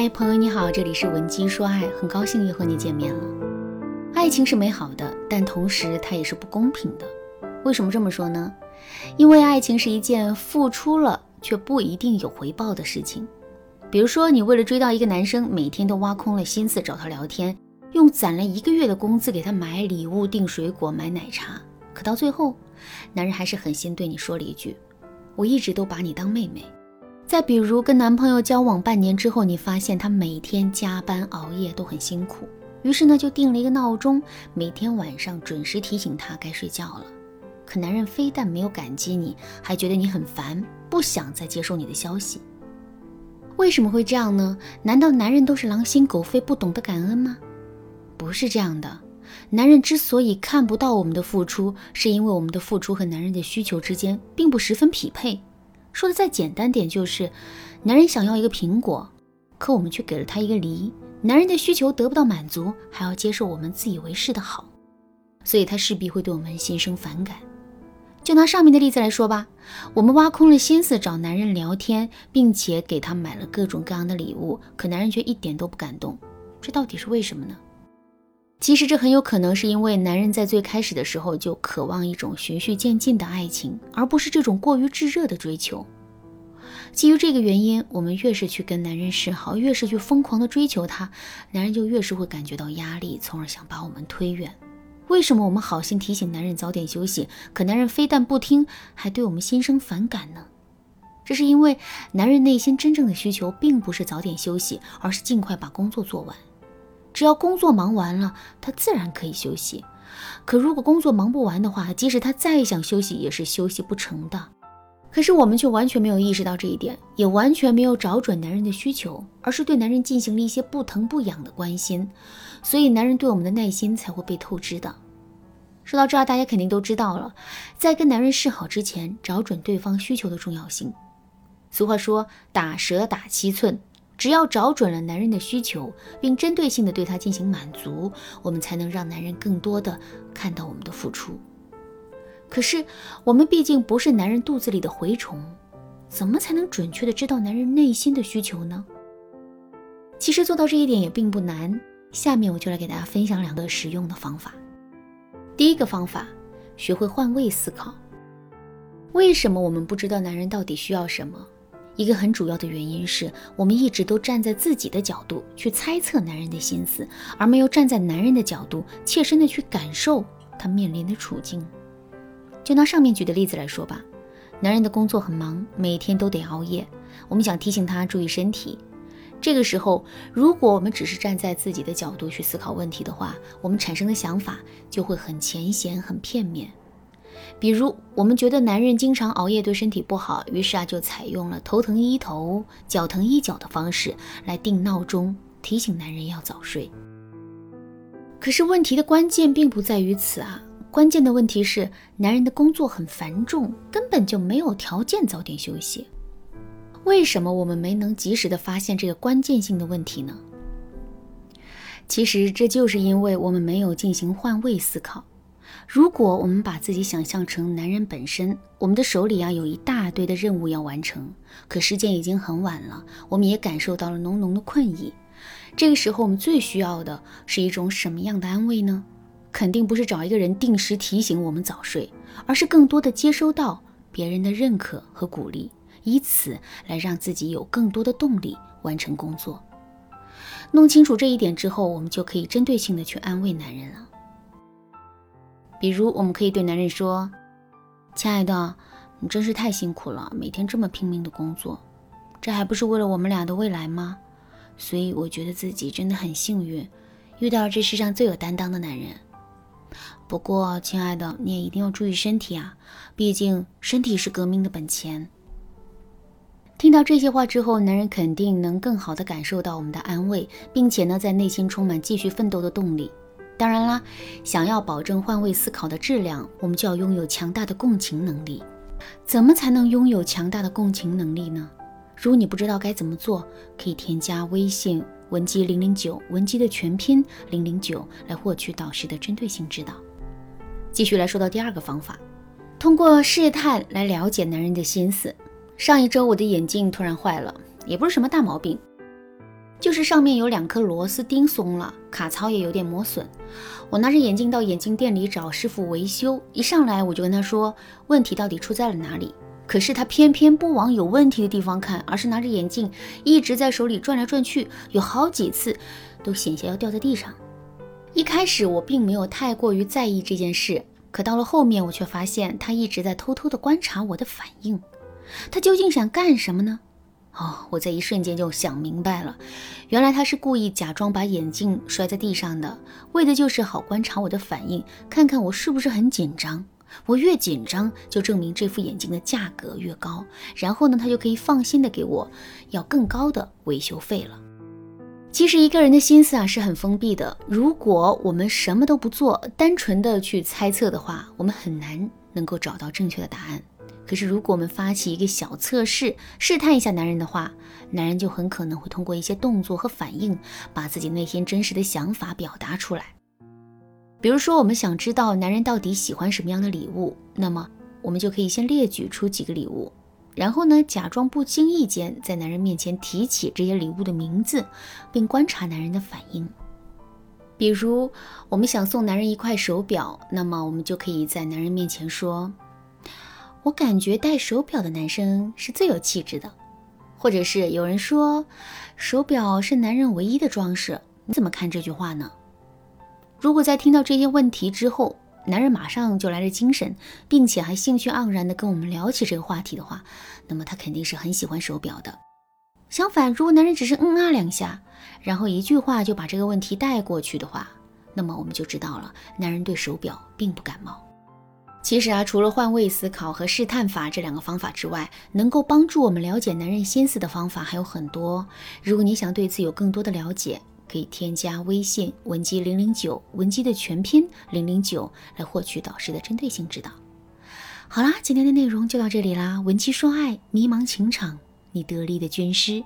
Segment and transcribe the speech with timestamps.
[0.00, 3.22] 嗨，朋友你好，这里是文姬说爱，很高兴又和你见面了。
[4.14, 7.06] 爱情是美好的，但同时它也是不公平的。
[7.66, 8.50] 为什么这么说呢？
[9.18, 13.28] 因为爱情是一件付出了却不一定有回报的事情。
[13.90, 17.54] 比如说，你为了追到一个男生，每天都挖空了心思找他聊天，
[17.92, 21.60] 用攒了一个月的工资给他买礼物、订水果、买奶茶，
[21.92, 22.56] 可到最后，
[23.12, 24.74] 男人还是狠心对你说了一句
[25.36, 26.64] ：“我一直都把你当妹妹。”
[27.30, 32.44] 再比如，跟男朋友交往半年之后，你发现他每天加班熬夜都很辛苦，
[32.82, 34.20] 于是呢就定了一个闹钟，
[34.52, 37.04] 每天晚上准时提醒他该睡觉了。
[37.64, 42.40] 可男人非但没有感激你，还觉得你很烦，不想再接受你的消息。
[43.58, 44.58] 为什么会这样呢？
[44.82, 47.38] 难道男人都是狼心狗肺，不懂得感恩吗？
[48.16, 48.98] 不是这样的。
[49.50, 55.40] 男人之所以看不到我们的付出，是因为我们的付出和男人的需求之间并不十分匹配。
[55.92, 57.30] 说的再简单点，就是
[57.82, 59.08] 男人想要一个苹果，
[59.58, 60.92] 可我们却给了他一个梨。
[61.22, 64.64] 男人的需求得不到满足，还要接受我们自以为是的好，
[65.44, 67.36] 所以他势必会对我们心生反感。
[68.22, 69.46] 就拿上面的例子来说吧，
[69.92, 76.18] 我们挖空了心思找男人聊天，并且给他买了各种各样的礼物，可男人却一点都不感动，
[76.60, 77.56] 这到底是为什么呢？
[78.60, 85.86] 其实这很有可能是因为男人在最开始的时候就渴望一种循序渐进的爱情，而不是这种过于炙热的追求。
[86.92, 91.10] 基于这个原因，我们越是去跟男人示好，越是去疯狂的追求他，
[91.52, 94.54] 男人就越是会感觉到压力，从而想把我们推远。
[95.08, 100.44] 为什么我们好心提醒男人早点休息，可男人非但不听，还对我们心生反感呢？
[101.24, 101.78] 这是因为
[102.12, 106.36] 男人内心真正的需求并不是早点休息，而是尽快把工作做完。
[107.20, 108.32] 只要工作忙完了，
[108.62, 109.84] 他自然可以休息。
[110.46, 114.42] 可如果工作忙不完的话，即使他再想休息，也是休息不成的。
[115.10, 122.08] 可是我们却完全没有意识到这一点，也完全没有找准男人的需求，而是对男人进行了一些不疼不痒的关心，
[122.62, 124.94] 所以男人对我们的耐心才会被透支的。
[125.84, 127.34] 说到这儿，大家肯定都知道了，
[127.76, 130.90] 在跟男人示好之前，找准对方需求的重要性。
[131.70, 133.78] 俗话说，打蛇打七寸。
[134.20, 139.98] 只要找准了男人的需求，并针对性的对他进行满足，我们才能让男人更多的
[140.34, 141.40] 看到我们的付出。
[142.46, 142.84] 可是
[143.24, 145.42] 我们毕竟不是男人肚子里的蛔虫，
[146.10, 148.84] 怎么才能准确的知道男人内心的需求呢？
[150.18, 151.80] 其实做到这一点也并不难。
[152.12, 154.52] 下面我就来给大家分享两个实用的方法。
[155.56, 156.26] 第一个方法，
[156.76, 157.94] 学会换位思考。
[159.12, 161.38] 为什么我们不知道男人到底需要什么？
[162.00, 167.06] 一个很主要的原因是我们一直都站在自己的角度去猜测男人的心思，
[167.36, 170.24] 而没有站在男人的角度切身的去感受
[170.58, 171.62] 他面临的处境。
[172.64, 174.02] 就拿上面举的例子来说吧，
[174.60, 176.88] 男人的工作很忙，每天都得熬夜，
[177.28, 178.78] 我们想提醒他注意身体。
[179.38, 180.02] 这个时候，
[180.32, 184.58] 如果我们只是站在自己的角度去思考问题的话，我们产生的想法
[184.88, 186.70] 就会很浅显、很片面。
[187.58, 196.90] 比如，我们觉得男人经常熬夜对身体不好，于是啊，就采用了头疼医头、脚疼医脚的方式来定闹钟，提醒男人要早睡。
[198.38, 206.06] 可是问题的关键并不在于此啊，关键的问题是男人的工作很繁重，根本就没有条件早点休息。
[207.04, 210.36] 为什么我们没能及时的发现这个关键性的问题呢？
[212.08, 215.24] 其实这就是因为我们没有进行换位思考。
[215.92, 221.34] 如果我们把自己想象成男人本身，我们的手里啊有一大堆的任务要完成，
[221.66, 225.12] 可时间已经很晚了，我们也感受到了浓浓的困意。
[225.76, 229.02] 这个时候，我们最需要的是一种什么样的安慰呢？
[229.50, 232.08] 肯定不是找一个人定时提醒我们早睡，
[232.46, 235.72] 而是更多的接收到别人的认可和鼓励，
[236.04, 239.60] 以此来让自己有更多的动力完成工作。
[240.70, 244.06] 弄清楚这一点之后，我们就可以针对性的去安慰男人了。
[245.80, 247.28] 比如，我们可以对男人说
[248.14, 248.74] ：“亲爱的，
[249.18, 251.80] 你真是太辛苦了，每天这么拼命的工作，
[252.38, 254.18] 这还不是为了我们俩的未来吗？
[254.76, 256.86] 所以我觉得自己真的很幸运，
[257.38, 259.08] 遇到了这世上最有担当的男人。
[260.28, 262.76] 不过，亲爱的，你也一定要注意身体啊，
[263.16, 265.26] 毕竟身体是革命的本钱。”
[266.76, 273.10] 听到这些话之后，男人肯定能更好的感受到我们的安慰，并且呢，在内心充满继续奋斗的动力。
[273.60, 274.00] 当然啦，
[274.42, 278.62] 想要保证换位思考的质量，我们就要拥有强大的共情能力。
[279.26, 281.68] 怎么才能拥有强大的共情能力呢？
[282.16, 283.46] 如果你不知道该怎么做，
[283.76, 289.92] 可以添加微信文姬零零九，文姬的全拼零零九，来获取导师的针对性指导。
[290.90, 292.18] 继续来说到第二个方法，
[292.78, 295.36] 通过试探来了解男人的心思。
[295.76, 297.54] 上一周我的眼镜突然坏了，
[297.84, 298.78] 也不是什么大毛病。
[299.80, 303.26] 就是上面有两颗螺丝钉松了，卡槽也有点磨损。
[303.88, 307.74] 我拿着眼镜到眼镜店里找师傅维修，一上来我就跟他说
[308.08, 309.34] 问题到底出在了哪里。
[309.66, 312.90] 可是他偏偏不往有问题的地方看，而是拿着眼镜
[313.24, 315.76] 一直在手里转来转去，有好几次
[316.22, 317.32] 都险些要掉在地上。
[318.12, 324.80] 一开始我并没有太过于在意这件事，可到了后面我却发现他一直在偷偷的观察我的反应。
[325.52, 326.80] 他究竟想干什么呢？
[327.40, 329.34] 哦，我在一瞬间就想明白了，
[329.88, 332.78] 原来他是故意假装把眼镜摔在地上的，
[333.12, 336.62] 为的就是好观察我的反应，看看我是不是很紧张。
[337.06, 340.22] 我越紧张，就证明这副眼镜的价格越高，
[340.54, 342.30] 然后呢，他就可以放心的给我
[342.70, 344.38] 要更高的维修费了。
[345.32, 353.62] 其实一个人的心思啊是很封闭的，如果我们什么都不做，单纯的去猜测的话，我们很难能够找到正确的答案。
[354.10, 357.52] 可是如果我们发起一个小测试，试探一下男人的话，
[357.92, 360.36] 男人就很可能会通过一些动作和反应，
[360.74, 363.04] 把自己内心真实的想法表达出来。
[364.20, 367.70] 比如说，我们想知道男人到底喜欢什么样的礼物，那么
[368.02, 369.92] 我们就可以先列举出几个礼物，
[370.34, 374.66] 然后呢，假装不经意间在男人面前提起这些礼物的名字，
[375.12, 376.48] 并观察男人的反应。
[377.56, 378.10] 比如，
[378.48, 382.52] 我们想送男人一块手表，那么我们就可以在男人面前说
[383.62, 386.52] ：“我感觉戴手表的男生是最有气质的。”
[387.16, 388.44] 或者是有人说
[388.96, 392.32] ：“手表是男人唯一的装饰。”你怎么看这句话呢？
[393.38, 395.14] 如果在听到这些问题之后，
[395.46, 396.96] 男人马上就来了精神，
[397.28, 400.02] 并且还兴趣盎然地跟我们聊起这个话题的话，
[400.48, 402.18] 那么他肯定是很喜欢手表的。
[402.88, 404.80] 相反，如果男人只是嗯啊两下，
[405.22, 407.68] 然后一句话就把这个问题带过去的话，
[408.14, 411.00] 那么我们就知道了，男人对手表并不感冒。
[411.82, 418.46] 其实啊，除了换位思考和试探法这两个方法之外，能够帮助我们了解男人心思的方法还有很多。
[418.82, 426.90] 如果你想对此有更多的了解，可以添加微信文姬零零九，文姬的全拼零零九，来获取导师的针对性指导。
[427.88, 429.60] 好啦，今天的内容就到这里啦。
[429.60, 431.38] 文姬说爱，迷茫情场，
[431.72, 432.84] 你得力的军师。